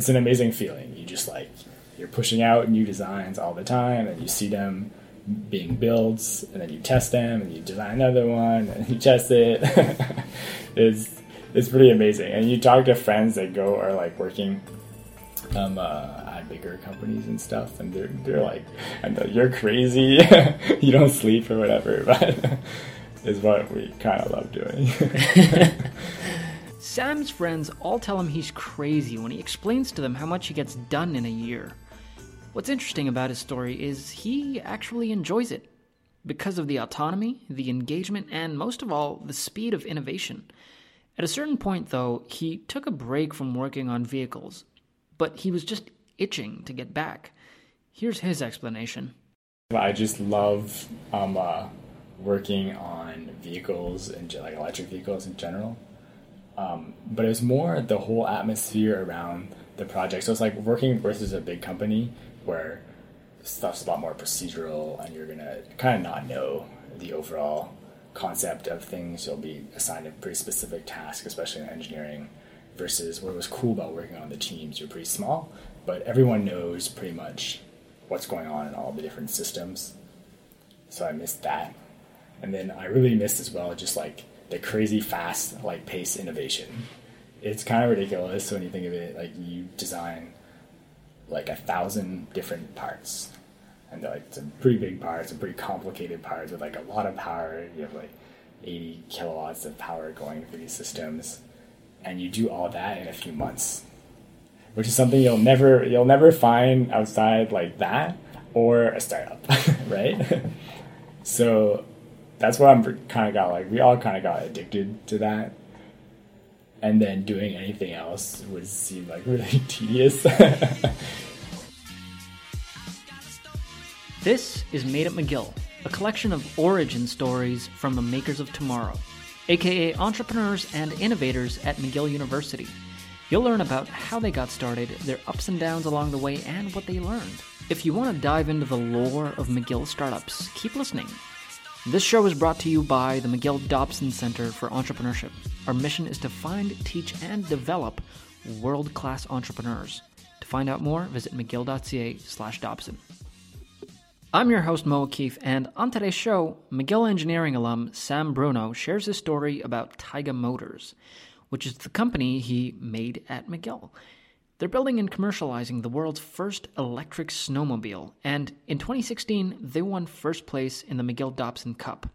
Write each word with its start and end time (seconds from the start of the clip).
it's 0.00 0.08
an 0.08 0.16
amazing 0.16 0.50
feeling. 0.50 0.96
You 0.96 1.04
just 1.04 1.28
like 1.28 1.50
you're 1.98 2.08
pushing 2.08 2.40
out 2.40 2.70
new 2.70 2.86
designs 2.86 3.38
all 3.38 3.52
the 3.52 3.62
time, 3.62 4.06
and 4.06 4.18
you 4.18 4.28
see 4.28 4.48
them 4.48 4.90
being 5.50 5.74
builds, 5.74 6.42
and 6.54 6.62
then 6.62 6.70
you 6.70 6.80
test 6.80 7.12
them, 7.12 7.42
and 7.42 7.52
you 7.52 7.60
design 7.60 8.00
another 8.00 8.26
one, 8.26 8.68
and 8.68 8.88
you 8.88 8.98
test 8.98 9.30
it. 9.30 9.60
it's 10.74 11.20
it's 11.52 11.68
pretty 11.68 11.90
amazing. 11.90 12.32
And 12.32 12.50
you 12.50 12.58
talk 12.58 12.86
to 12.86 12.94
friends 12.94 13.34
that 13.34 13.52
go 13.52 13.76
are 13.78 13.92
like 13.92 14.18
working 14.18 14.62
um, 15.54 15.76
uh, 15.76 16.24
at 16.28 16.48
bigger 16.48 16.78
companies 16.78 17.26
and 17.26 17.38
stuff, 17.38 17.78
and 17.78 17.92
they're 17.92 18.08
they're 18.24 18.42
like, 18.42 18.64
you're 19.28 19.52
crazy, 19.52 20.18
you 20.80 20.92
don't 20.92 21.10
sleep 21.10 21.50
or 21.50 21.58
whatever, 21.58 22.04
but 22.06 22.58
is 23.26 23.38
what 23.40 23.70
we 23.70 23.94
kind 24.00 24.22
of 24.22 24.30
love 24.30 24.50
doing. 24.50 24.88
Sam's 26.90 27.30
friends 27.30 27.70
all 27.78 28.00
tell 28.00 28.18
him 28.18 28.26
he's 28.26 28.50
crazy 28.50 29.16
when 29.16 29.30
he 29.30 29.38
explains 29.38 29.92
to 29.92 30.02
them 30.02 30.12
how 30.12 30.26
much 30.26 30.48
he 30.48 30.54
gets 30.54 30.74
done 30.74 31.14
in 31.14 31.24
a 31.24 31.30
year. 31.30 31.70
What's 32.52 32.68
interesting 32.68 33.06
about 33.06 33.30
his 33.30 33.38
story 33.38 33.80
is 33.80 34.10
he 34.10 34.60
actually 34.60 35.12
enjoys 35.12 35.52
it 35.52 35.70
because 36.26 36.58
of 36.58 36.66
the 36.66 36.78
autonomy, 36.78 37.46
the 37.48 37.70
engagement, 37.70 38.26
and 38.32 38.58
most 38.58 38.82
of 38.82 38.90
all, 38.90 39.22
the 39.24 39.32
speed 39.32 39.72
of 39.72 39.84
innovation. 39.84 40.50
At 41.16 41.24
a 41.24 41.28
certain 41.28 41.56
point, 41.56 41.90
though, 41.90 42.24
he 42.26 42.56
took 42.56 42.86
a 42.86 42.90
break 42.90 43.34
from 43.34 43.54
working 43.54 43.88
on 43.88 44.04
vehicles, 44.04 44.64
but 45.16 45.38
he 45.38 45.52
was 45.52 45.62
just 45.62 45.92
itching 46.18 46.64
to 46.64 46.72
get 46.72 46.92
back. 46.92 47.30
Here's 47.92 48.18
his 48.18 48.42
explanation. 48.42 49.14
I 49.72 49.92
just 49.92 50.18
love 50.18 50.88
um, 51.12 51.36
uh, 51.36 51.68
working 52.18 52.74
on 52.74 53.30
vehicles 53.42 54.08
and 54.08 54.34
like 54.34 54.54
electric 54.54 54.88
vehicles 54.88 55.28
in 55.28 55.36
general. 55.36 55.76
Um, 56.60 56.92
but 57.10 57.24
it 57.24 57.28
was 57.28 57.40
more 57.40 57.80
the 57.80 57.96
whole 57.96 58.28
atmosphere 58.28 59.02
around 59.02 59.54
the 59.78 59.86
project. 59.86 60.24
So 60.24 60.32
it's 60.32 60.42
like 60.42 60.54
working 60.56 60.98
versus 60.98 61.32
a 61.32 61.40
big 61.40 61.62
company 61.62 62.12
where 62.44 62.82
stuff's 63.42 63.86
a 63.86 63.88
lot 63.88 63.98
more 63.98 64.12
procedural 64.12 65.02
and 65.02 65.14
you're 65.14 65.26
gonna 65.26 65.62
kind 65.78 65.96
of 65.96 66.02
not 66.02 66.26
know 66.26 66.66
the 66.98 67.14
overall 67.14 67.72
concept 68.12 68.66
of 68.66 68.84
things. 68.84 69.26
You'll 69.26 69.38
be 69.38 69.64
assigned 69.74 70.06
a 70.06 70.10
pretty 70.10 70.34
specific 70.34 70.84
task, 70.84 71.24
especially 71.24 71.62
in 71.62 71.70
engineering. 71.70 72.28
Versus 72.76 73.20
what 73.20 73.34
was 73.34 73.46
cool 73.46 73.72
about 73.72 73.94
working 73.94 74.16
on 74.16 74.28
the 74.30 74.36
teams, 74.36 74.80
you're 74.80 74.88
pretty 74.88 75.04
small, 75.04 75.52
but 75.84 76.00
everyone 76.02 76.44
knows 76.46 76.88
pretty 76.88 77.12
much 77.12 77.60
what's 78.08 78.26
going 78.26 78.46
on 78.46 78.68
in 78.68 78.74
all 78.74 78.92
the 78.92 79.02
different 79.02 79.28
systems. 79.28 79.94
So 80.88 81.06
I 81.06 81.12
missed 81.12 81.42
that, 81.42 81.74
and 82.40 82.54
then 82.54 82.70
I 82.70 82.86
really 82.86 83.14
missed 83.14 83.38
as 83.38 83.50
well 83.50 83.74
just 83.74 83.96
like 83.96 84.24
the 84.50 84.58
crazy 84.58 85.00
fast 85.00 85.62
like 85.64 85.86
pace 85.86 86.16
innovation. 86.16 86.68
It's 87.40 87.64
kind 87.64 87.84
of 87.84 87.90
ridiculous 87.90 88.50
when 88.50 88.62
you 88.62 88.68
think 88.68 88.86
of 88.86 88.92
it. 88.92 89.16
Like 89.16 89.32
you 89.38 89.68
design 89.76 90.34
like 91.28 91.48
a 91.48 91.56
thousand 91.56 92.32
different 92.32 92.74
parts, 92.74 93.30
and 93.90 94.02
they're 94.02 94.10
like 94.10 94.26
some 94.30 94.52
pretty 94.60 94.78
big 94.78 95.00
parts, 95.00 95.30
some 95.30 95.38
pretty 95.38 95.54
complicated 95.54 96.22
parts 96.22 96.52
with 96.52 96.60
like 96.60 96.76
a 96.76 96.82
lot 96.82 97.06
of 97.06 97.16
power. 97.16 97.66
You 97.76 97.82
have 97.82 97.94
like 97.94 98.10
80 98.62 99.04
kilowatts 99.08 99.64
of 99.64 99.78
power 99.78 100.10
going 100.10 100.44
through 100.44 100.58
these 100.58 100.72
systems, 100.72 101.40
and 102.04 102.20
you 102.20 102.28
do 102.28 102.50
all 102.50 102.68
that 102.68 102.98
in 102.98 103.08
a 103.08 103.12
few 103.12 103.32
months, 103.32 103.84
which 104.74 104.88
is 104.88 104.94
something 104.94 105.22
you'll 105.22 105.38
never 105.38 105.84
you'll 105.84 106.04
never 106.04 106.32
find 106.32 106.92
outside 106.92 107.52
like 107.52 107.78
that 107.78 108.18
or 108.52 108.86
a 108.88 109.00
startup, 109.00 109.46
right? 109.88 110.42
so 111.22 111.84
that's 112.40 112.58
what 112.58 112.70
I'm 112.70 112.82
kind 113.06 113.28
of 113.28 113.34
got 113.34 113.50
like 113.50 113.70
we 113.70 113.78
all 113.80 113.96
kind 113.96 114.16
of 114.16 114.22
got 114.24 114.42
addicted 114.42 115.06
to 115.08 115.18
that. 115.18 115.52
And 116.82 117.00
then 117.00 117.24
doing 117.24 117.54
anything 117.54 117.92
else 117.92 118.42
would 118.48 118.66
seem 118.66 119.06
like 119.06 119.22
really 119.26 119.62
tedious. 119.68 120.22
this 124.22 124.64
is 124.72 124.84
Made 124.86 125.06
at 125.06 125.12
McGill, 125.12 125.54
a 125.84 125.90
collection 125.90 126.32
of 126.32 126.58
origin 126.58 127.06
stories 127.06 127.68
from 127.76 127.94
the 127.94 128.02
makers 128.02 128.40
of 128.40 128.50
tomorrow, 128.52 128.98
aka 129.48 129.94
entrepreneurs 129.96 130.66
and 130.74 130.92
innovators 130.94 131.62
at 131.66 131.76
McGill 131.76 132.10
University. 132.10 132.66
You'll 133.28 133.42
learn 133.42 133.60
about 133.60 133.86
how 133.86 134.18
they 134.18 134.30
got 134.30 134.48
started, 134.48 134.88
their 135.00 135.20
ups 135.28 135.48
and 135.48 135.60
downs 135.60 135.84
along 135.84 136.10
the 136.10 136.18
way, 136.18 136.42
and 136.46 136.74
what 136.74 136.86
they 136.86 136.98
learned. 136.98 137.42
If 137.68 137.84
you 137.84 137.92
want 137.92 138.16
to 138.16 138.20
dive 138.20 138.48
into 138.48 138.66
the 138.66 138.76
lore 138.76 139.34
of 139.36 139.48
McGill 139.48 139.86
startups, 139.86 140.48
keep 140.54 140.74
listening. 140.74 141.06
This 141.86 142.02
show 142.02 142.26
is 142.26 142.34
brought 142.34 142.58
to 142.58 142.68
you 142.68 142.82
by 142.82 143.20
the 143.20 143.28
McGill 143.28 143.66
Dobson 143.66 144.10
Center 144.10 144.52
for 144.52 144.68
Entrepreneurship. 144.68 145.30
Our 145.66 145.72
mission 145.72 146.06
is 146.06 146.18
to 146.18 146.28
find, 146.28 146.78
teach, 146.84 147.14
and 147.22 147.48
develop 147.48 148.02
world 148.60 148.92
class 148.92 149.26
entrepreneurs. 149.30 150.02
To 150.42 150.46
find 150.46 150.68
out 150.68 150.82
more, 150.82 151.04
visit 151.04 151.34
mcgill.ca 151.34 152.18
slash 152.18 152.60
Dobson. 152.60 152.98
I'm 154.34 154.50
your 154.50 154.60
host, 154.60 154.84
Mo 154.84 155.04
O'Keefe, 155.04 155.38
and 155.40 155.70
on 155.74 155.90
today's 155.90 156.12
show, 156.12 156.58
McGill 156.70 157.08
engineering 157.08 157.56
alum 157.56 157.92
Sam 157.94 158.34
Bruneau 158.34 158.74
shares 158.74 159.06
his 159.06 159.16
story 159.16 159.62
about 159.62 159.96
Taiga 159.96 160.34
Motors, 160.34 160.94
which 161.48 161.66
is 161.66 161.78
the 161.78 161.88
company 161.88 162.40
he 162.40 162.74
made 162.78 163.24
at 163.26 163.48
McGill. 163.48 163.88
They're 164.60 164.68
building 164.68 164.98
and 164.98 165.10
commercializing 165.10 165.80
the 165.80 165.88
world's 165.88 166.20
first 166.20 166.68
electric 166.76 167.28
snowmobile, 167.28 168.12
and 168.22 168.52
in 168.66 168.76
2016, 168.76 169.56
they 169.58 169.80
won 169.80 170.04
first 170.04 170.44
place 170.44 170.82
in 170.82 170.98
the 170.98 171.02
McGill 171.02 171.34
Dobson 171.34 171.74
Cup. 171.74 172.10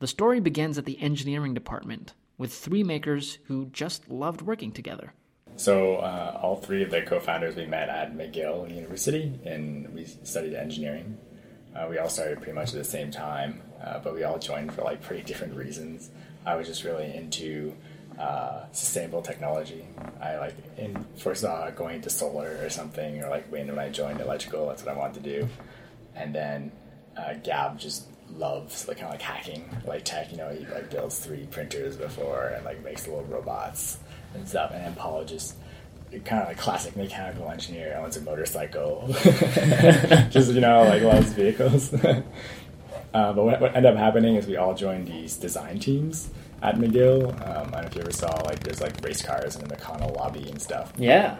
The 0.00 0.08
story 0.08 0.40
begins 0.40 0.76
at 0.76 0.86
the 0.86 1.00
engineering 1.00 1.54
department, 1.54 2.14
with 2.36 2.52
three 2.52 2.82
makers 2.82 3.38
who 3.44 3.66
just 3.66 4.10
loved 4.10 4.42
working 4.42 4.72
together. 4.72 5.12
So, 5.54 5.98
uh, 5.98 6.36
all 6.42 6.56
three 6.56 6.82
of 6.82 6.90
the 6.90 7.02
co 7.02 7.20
founders 7.20 7.54
we 7.54 7.64
met 7.64 7.88
at 7.88 8.16
McGill 8.16 8.74
University, 8.74 9.38
and 9.44 9.94
we 9.94 10.04
studied 10.04 10.54
engineering. 10.54 11.16
Uh, 11.76 11.86
we 11.88 11.98
all 11.98 12.08
started 12.08 12.38
pretty 12.38 12.54
much 12.54 12.70
at 12.70 12.74
the 12.74 12.82
same 12.82 13.12
time, 13.12 13.62
uh, 13.80 14.00
but 14.00 14.14
we 14.14 14.24
all 14.24 14.40
joined 14.40 14.74
for 14.74 14.82
like 14.82 15.00
pretty 15.00 15.22
different 15.22 15.54
reasons. 15.54 16.10
I 16.44 16.56
was 16.56 16.66
just 16.66 16.82
really 16.82 17.14
into 17.14 17.76
uh, 18.18 18.64
sustainable 18.72 19.22
technology. 19.22 19.84
I 20.20 20.36
like 20.36 20.54
in 20.78 21.04
foresaw 21.16 21.70
going 21.70 22.02
to 22.02 22.10
solar 22.10 22.58
or 22.62 22.70
something, 22.70 23.22
or 23.22 23.28
like 23.28 23.50
when, 23.50 23.76
I 23.78 23.88
joined 23.90 24.20
electrical, 24.20 24.68
that's 24.68 24.84
what 24.84 24.94
I 24.94 24.98
wanted 24.98 25.22
to 25.24 25.40
do. 25.40 25.48
And 26.14 26.34
then 26.34 26.72
uh, 27.16 27.34
Gab 27.42 27.78
just 27.78 28.06
loves 28.30 28.88
like 28.88 28.98
kind 28.98 29.06
of 29.06 29.12
like 29.12 29.22
hacking, 29.22 29.68
like 29.86 30.04
tech. 30.04 30.30
You 30.30 30.38
know, 30.38 30.50
he 30.50 30.66
like 30.66 30.90
builds 30.90 31.26
3D 31.26 31.50
printers 31.50 31.96
before 31.96 32.48
and 32.48 32.64
like 32.64 32.82
makes 32.84 33.06
little 33.06 33.24
robots 33.24 33.98
and 34.34 34.48
stuff. 34.48 34.70
And 34.72 34.96
Paul 34.96 35.24
just 35.24 35.56
kind 36.24 36.42
of 36.42 36.48
like 36.48 36.58
classic 36.58 36.96
mechanical 36.96 37.50
engineer 37.50 37.96
owns 37.96 38.16
a 38.16 38.20
motorcycle, 38.20 39.08
just 40.30 40.52
you 40.52 40.60
know 40.60 40.84
like 40.84 41.02
loves 41.02 41.32
vehicles. 41.32 41.92
uh, 42.04 42.22
but 43.12 43.36
what, 43.36 43.60
what 43.60 43.74
ended 43.74 43.92
up 43.92 43.98
happening 43.98 44.36
is 44.36 44.46
we 44.46 44.56
all 44.56 44.74
joined 44.74 45.08
these 45.08 45.36
design 45.36 45.80
teams 45.80 46.30
at 46.64 46.76
McGill. 46.76 47.28
Um, 47.46 47.68
I 47.68 47.70
don't 47.70 47.72
know 47.72 47.80
if 47.82 47.94
you 47.94 48.00
ever 48.00 48.10
saw 48.10 48.34
like 48.42 48.60
there's 48.60 48.80
like 48.80 49.04
race 49.04 49.22
cars 49.22 49.54
in 49.54 49.68
the 49.68 49.76
McConnell 49.76 50.16
lobby 50.16 50.48
and 50.48 50.60
stuff. 50.60 50.92
Yeah. 50.96 51.36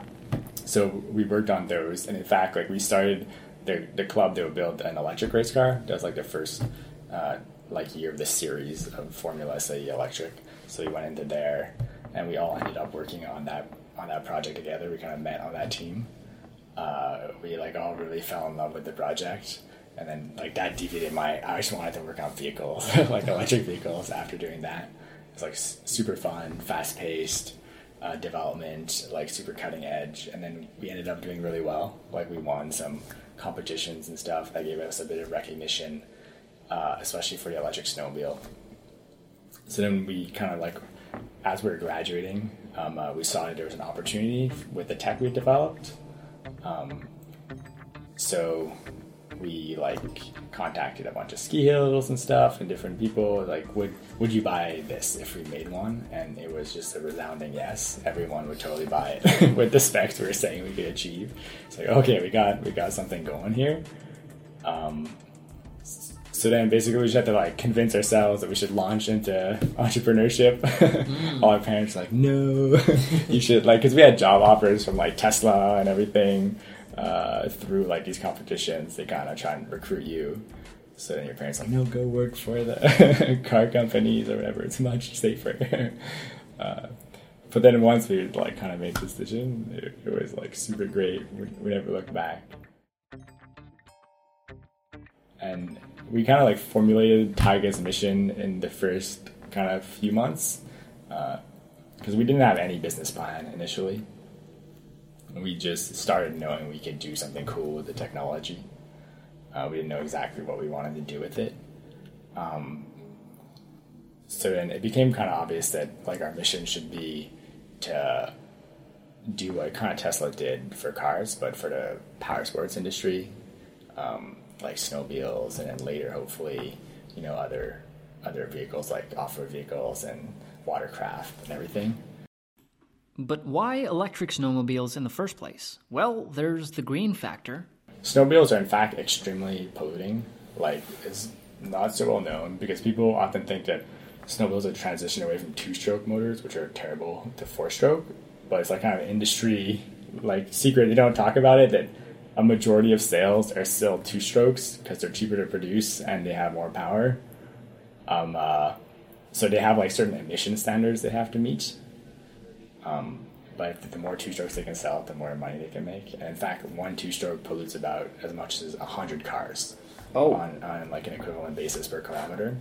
So 0.67 0.89
we 0.89 1.25
worked 1.25 1.51
on 1.51 1.67
those, 1.67 2.07
and 2.07 2.17
in 2.17 2.25
fact, 2.25 2.55
like 2.55 2.69
we 2.69 2.79
started 2.79 3.27
the 3.65 3.89
the 3.95 4.05
club 4.05 4.35
that 4.37 4.45
would 4.45 4.55
build 4.55 4.83
an 4.83 4.99
electric 4.99 5.33
race 5.33 5.51
car. 5.51 5.83
That 5.87 5.95
was 5.95 6.03
like 6.03 6.15
the 6.15 6.25
first 6.25 6.63
uh, 7.11 7.39
like 7.71 7.97
year 7.97 8.11
of 8.11 8.19
the 8.19 8.27
series 8.27 8.87
of 8.89 9.15
Formula 9.15 9.59
SAE 9.59 9.89
electric. 9.89 10.35
So 10.67 10.85
we 10.85 10.93
went 10.93 11.07
into 11.07 11.25
there, 11.25 11.75
and 12.13 12.29
we 12.29 12.37
all 12.37 12.57
ended 12.59 12.77
up 12.77 12.93
working 12.93 13.25
on 13.25 13.47
that 13.47 13.73
on 13.97 14.09
that 14.09 14.27
project 14.27 14.57
together. 14.57 14.91
We 14.91 14.99
kind 14.99 15.15
of 15.15 15.21
met 15.21 15.41
on 15.41 15.55
that 15.55 15.71
team. 15.71 16.07
Uh, 16.77 17.29
we 17.43 17.57
like 17.57 17.77
all 17.77 17.95
really 17.95 18.21
fell 18.21 18.47
in 18.49 18.57
love 18.57 18.75
with 18.75 18.85
the 18.85 18.93
project 18.93 19.61
and 19.97 20.09
then 20.09 20.35
like 20.37 20.57
that 20.57 20.77
deviated 20.77 21.13
my 21.13 21.41
i 21.49 21.59
just 21.59 21.73
wanted 21.73 21.95
to 21.95 22.01
work 22.01 22.19
on 22.19 22.29
vehicles 22.33 22.89
like 23.11 23.29
electric 23.29 23.63
vehicles 23.63 24.11
after 24.11 24.37
doing 24.37 24.63
that 24.63 24.91
it's 25.35 25.43
like 25.43 25.57
super 25.57 26.17
fun, 26.17 26.53
fast 26.61 26.97
paced 26.97 27.55
uh, 28.01 28.17
development, 28.17 29.09
like 29.13 29.29
super 29.29 29.53
cutting 29.53 29.85
edge. 29.85 30.29
And 30.33 30.43
then 30.43 30.69
we 30.81 30.91
ended 30.91 31.09
up 31.09 31.21
doing 31.21 31.43
really 31.43 31.61
well. 31.61 31.99
Like 32.13 32.31
we 32.31 32.39
won 32.39 32.71
some 32.71 33.03
competitions 33.37 34.09
and 34.09 34.19
stuff 34.19 34.53
that 34.53 34.65
gave 34.65 34.79
us 34.79 35.01
a 35.01 35.05
bit 35.05 35.19
of 35.19 35.33
recognition, 35.33 36.03
uh, 36.71 36.97
especially 37.01 37.37
for 37.37 37.49
the 37.49 37.59
electric 37.59 37.87
snowmobile. 37.87 38.39
So 39.67 39.83
then 39.83 40.07
we 40.07 40.31
kind 40.31 40.55
of 40.55 40.61
like, 40.61 40.77
as 41.45 41.65
we 41.65 41.71
were 41.71 41.79
graduating, 41.79 42.51
um, 42.77 42.99
uh, 42.99 43.13
we 43.13 43.25
saw 43.25 43.47
that 43.47 43.57
there 43.57 43.65
was 43.65 43.75
an 43.75 43.81
opportunity 43.81 44.53
with 44.73 44.87
the 44.87 44.95
tech 44.95 45.21
we 45.21 45.31
developed. 45.31 45.95
Um, 46.63 47.09
so 48.17 48.73
we 49.41 49.77
like 49.79 50.01
contacted 50.53 51.07
a 51.07 51.13
bunch 51.13 51.33
of 51.33 51.39
ski 51.39 51.65
hills 51.65 52.09
and 52.09 52.19
stuff 52.19 52.61
and 52.61 52.69
different 52.69 52.99
people 52.99 53.45
like 53.45 53.75
would 53.75 53.95
would 54.19 54.33
you 54.33 54.43
buy 54.43 54.83
this 54.89 55.17
if 55.17 55.37
we 55.37 55.45
made 55.45 55.69
one? 55.69 56.07
And 56.13 56.39
it 56.39 56.53
was 56.53 56.73
just 56.73 56.97
a 56.97 57.01
resounding 57.01 57.53
yes. 57.53 58.01
Everyone 58.05 58.49
would 58.49 58.61
totally 58.61 58.87
buy 58.87 59.21
it 59.23 59.55
with 59.57 59.73
the 59.73 59.81
specs 59.81 60.19
we 60.19 60.27
were 60.27 60.33
saying 60.33 60.65
we 60.65 60.71
could 60.71 60.87
achieve. 60.87 61.33
It's 61.67 61.79
like 61.79 61.89
okay 61.89 62.21
we 62.21 62.31
got 62.31 62.63
we 62.63 62.71
got 62.71 62.93
something 62.93 63.25
going 63.25 63.55
here. 63.55 63.83
Um, 64.65 65.09
so 66.45 66.51
then 66.51 66.69
basically 66.69 66.99
we 66.99 67.05
just 67.07 67.15
had 67.15 67.27
to 67.27 67.33
like 67.33 67.57
convince 67.57 67.95
ourselves 67.95 68.41
that 68.41 68.51
we 68.51 68.57
should 68.57 68.73
launch 68.73 69.09
into 69.09 69.59
entrepreneurship. 69.79 70.61
All 71.43 71.51
our 71.51 71.59
parents 71.59 71.95
were 71.95 72.03
like, 72.03 72.13
no, 72.13 72.77
you 73.29 73.41
should 73.41 73.65
like, 73.65 73.81
cause 73.81 73.95
we 73.95 74.03
had 74.03 74.19
job 74.19 74.43
offers 74.43 74.85
from 74.85 74.97
like 74.97 75.17
Tesla 75.17 75.79
and 75.79 75.89
everything, 75.89 76.59
uh, 76.97 77.49
through 77.49 77.85
like 77.85 78.05
these 78.05 78.19
competitions. 78.19 78.97
They 78.97 79.05
kind 79.05 79.29
of 79.29 79.37
try 79.37 79.53
and 79.53 79.71
recruit 79.71 80.05
you. 80.05 80.43
So 80.97 81.15
then 81.15 81.27
your 81.27 81.35
parents 81.35 81.59
like, 81.59 81.69
no, 81.69 81.85
go 81.85 82.03
work 82.03 82.37
for 82.37 82.63
the 82.63 83.41
car 83.45 83.67
companies 83.67 84.29
or 84.29 84.37
whatever. 84.37 84.63
It's 84.63 84.79
much 84.79 85.19
safer. 85.19 85.93
uh, 86.61 86.87
but 87.51 87.63
then 87.63 87.81
once 87.83 88.09
we 88.09 88.29
like 88.29 88.57
kind 88.59 88.73
of 88.73 88.81
made 88.81 88.95
the 88.95 89.07
decision, 89.07 89.71
it, 89.77 89.99
it 90.07 90.23
was 90.23 90.35
like 90.35 90.55
super 90.55 90.87
great. 90.87 91.25
We, 91.33 91.47
we 91.61 91.71
never 91.71 91.91
looked 91.91 92.13
back. 92.13 92.43
And 95.41 95.79
we 96.11 96.25
kind 96.25 96.39
of 96.39 96.45
like 96.45 96.59
formulated 96.59 97.37
Taiga's 97.37 97.81
mission 97.81 98.31
in 98.31 98.61
the 98.61 98.71
first 98.71 99.31
kind 99.51 99.71
of 99.71 99.85
few 99.85 100.13
months 100.13 100.61
because 101.09 102.15
uh, 102.15 102.17
we 102.17 102.25
didn't 102.25 102.41
have 102.41 102.59
any 102.59 102.79
business 102.79 103.11
plan 103.11 103.47
initially. 103.47 104.05
We 105.35 105.57
just 105.57 105.95
started 105.97 106.39
knowing 106.39 106.69
we 106.69 106.79
could 106.79 106.99
do 106.99 107.17
something 107.17 107.45
cool 107.47 107.73
with 107.73 107.87
the 107.87 107.93
technology. 107.93 108.63
Uh, 109.55 109.69
we 109.71 109.77
didn't 109.77 109.89
know 109.89 110.01
exactly 110.01 110.43
what 110.45 110.59
we 110.59 110.69
wanted 110.69 110.95
to 110.95 111.01
do 111.01 111.21
with 111.21 111.39
it. 111.39 111.55
Um, 112.37 112.87
so 114.27 114.51
then 114.51 114.71
it 114.71 114.83
became 114.83 115.13
kind 115.13 115.29
of 115.29 115.39
obvious 115.39 115.71
that 115.71 116.07
like 116.07 116.21
our 116.21 116.33
mission 116.33 116.65
should 116.65 116.91
be 116.91 117.33
to 117.81 118.33
do 119.35 119.53
what 119.53 119.75
kind 119.75 119.93
of 119.93 119.99
Tesla 119.99 120.31
did 120.31 120.75
for 120.77 120.93
cars, 120.93 121.35
but 121.35 121.57
for 121.57 121.69
the 121.69 121.99
power 122.21 122.45
sports 122.45 122.77
industry. 122.77 123.31
Um, 123.97 124.37
like 124.63 124.77
snowmobiles, 124.77 125.59
and 125.59 125.69
then 125.69 125.79
later, 125.85 126.11
hopefully, 126.11 126.77
you 127.15 127.23
know, 127.23 127.35
other 127.35 127.83
other 128.25 128.47
vehicles 128.47 128.91
like 128.91 129.05
off-road 129.17 129.51
vehicles 129.51 130.05
and 130.05 130.33
watercraft 130.65 131.43
and 131.45 131.53
everything. 131.53 131.95
But 133.17 133.47
why 133.47 133.77
electric 133.77 134.31
snowmobiles 134.31 134.97
in 134.97 135.05
the 135.05 135.11
first 135.11 135.37
place? 135.37 135.79
Well, 135.89 136.25
there's 136.25 136.73
the 136.73 136.83
green 136.83 137.15
factor. 137.15 137.67
Snowmobiles 138.03 138.55
are 138.55 138.59
in 138.59 138.67
fact 138.67 138.95
extremely 138.95 139.71
polluting. 139.75 140.25
Like, 140.57 140.83
it's 141.05 141.29
not 141.61 141.95
so 141.95 142.11
well 142.11 142.21
known 142.21 142.57
because 142.57 142.81
people 142.81 143.15
often 143.15 143.45
think 143.47 143.67
that 143.67 143.85
snowmobiles 144.27 144.65
have 144.65 144.75
transition 144.75 145.23
away 145.23 145.39
from 145.39 145.55
two-stroke 145.55 146.07
motors, 146.07 146.43
which 146.43 146.57
are 146.57 146.69
terrible, 146.69 147.33
to 147.37 147.47
four-stroke. 147.47 148.05
But 148.49 148.61
it's 148.61 148.71
like 148.71 148.83
kind 148.83 148.95
of 148.95 149.05
an 149.05 149.09
industry 149.09 149.83
like 150.23 150.53
secret. 150.53 150.89
They 150.89 150.95
don't 150.95 151.15
talk 151.15 151.37
about 151.37 151.61
it 151.61 151.71
that 151.71 151.89
a 152.37 152.43
majority 152.43 152.93
of 152.93 153.01
sales 153.01 153.53
are 153.53 153.65
still 153.65 153.99
two 153.99 154.21
strokes 154.21 154.77
because 154.77 154.99
they're 154.99 155.11
cheaper 155.11 155.37
to 155.37 155.47
produce 155.47 156.01
and 156.01 156.27
they 156.27 156.33
have 156.33 156.53
more 156.53 156.71
power. 156.71 157.19
Um, 158.09 158.37
uh, 158.37 158.75
so 159.33 159.49
they 159.49 159.59
have 159.59 159.79
like 159.79 159.91
certain 159.91 160.15
emission 160.15 160.57
standards 160.57 161.03
they 161.03 161.11
have 161.11 161.31
to 161.33 161.39
meet. 161.39 161.75
Um, 162.85 163.21
but 163.57 163.91
the 163.93 163.99
more 163.99 164.17
two 164.17 164.33
strokes 164.33 164.57
they 164.57 164.65
can 164.65 164.75
sell, 164.75 165.03
the 165.03 165.15
more 165.15 165.35
money 165.37 165.59
they 165.59 165.69
can 165.69 165.85
make. 165.85 166.13
And 166.15 166.23
in 166.23 166.35
fact, 166.35 166.65
one 166.71 166.97
two 166.97 167.13
stroke 167.13 167.45
pollutes 167.45 167.75
about 167.75 168.11
as 168.23 168.33
much 168.33 168.63
as 168.63 168.75
hundred 168.75 169.25
cars. 169.25 169.77
Oh. 170.15 170.35
On, 170.35 170.63
on 170.63 170.91
like 170.91 171.07
an 171.07 171.15
equivalent 171.15 171.57
basis 171.57 171.89
per 171.89 172.01
kilometer. 172.01 172.57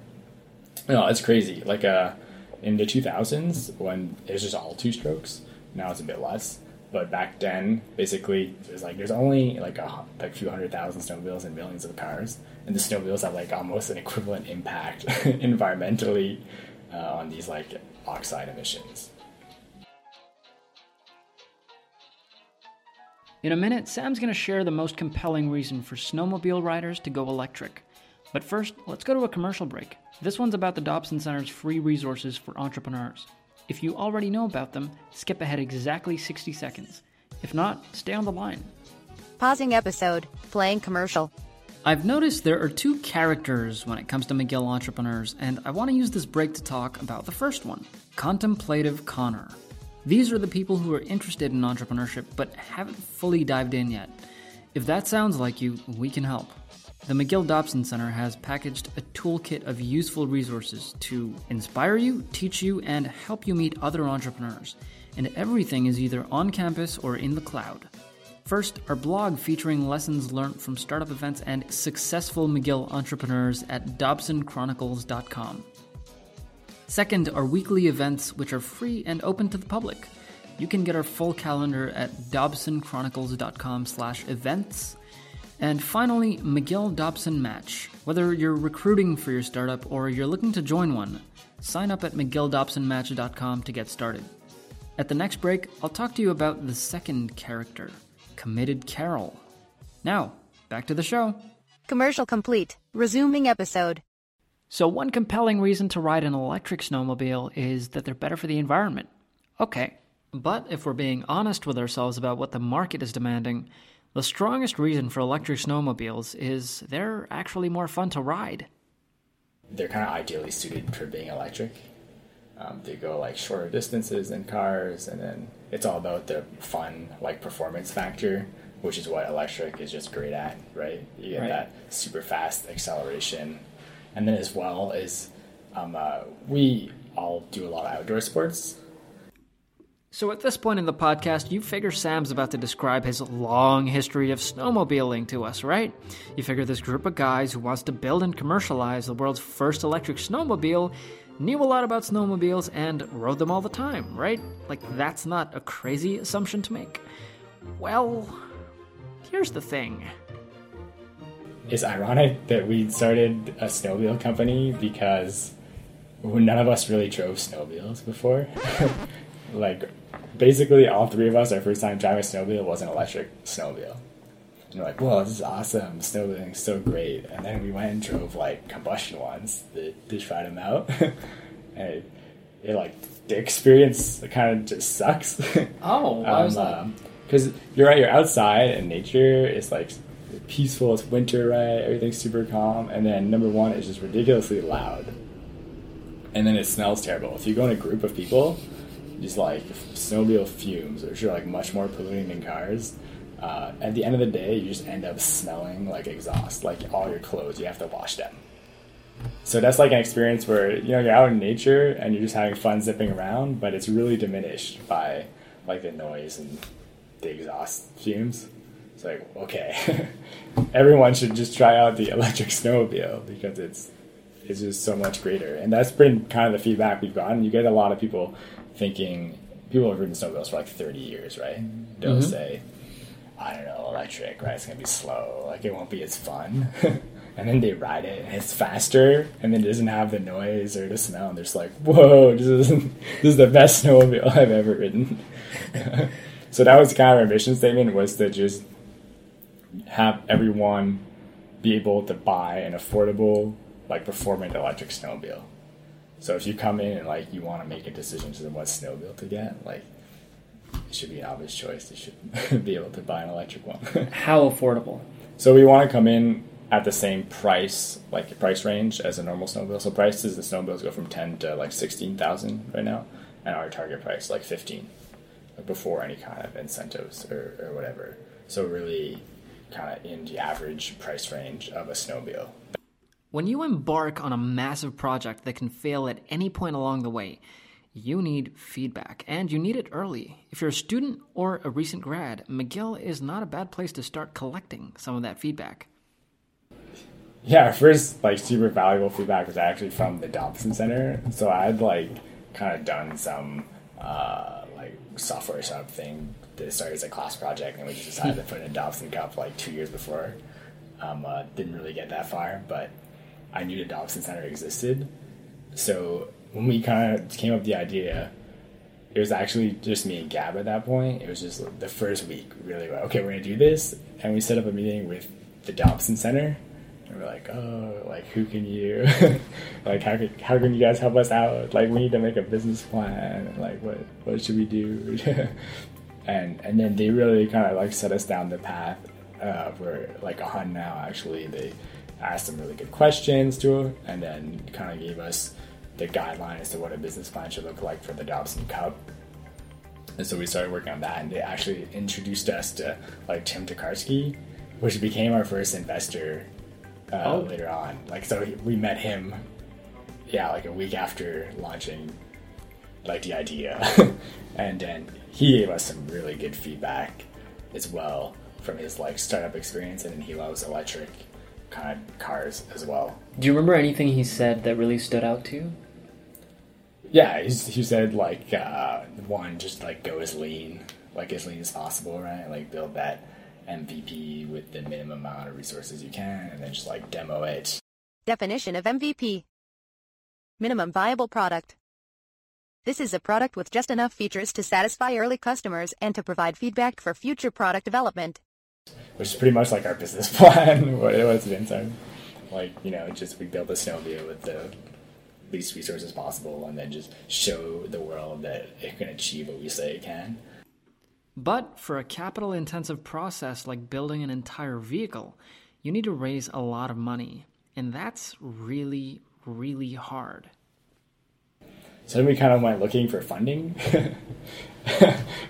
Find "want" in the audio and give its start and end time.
45.71-45.89, 257.41-257.63, 265.65-265.89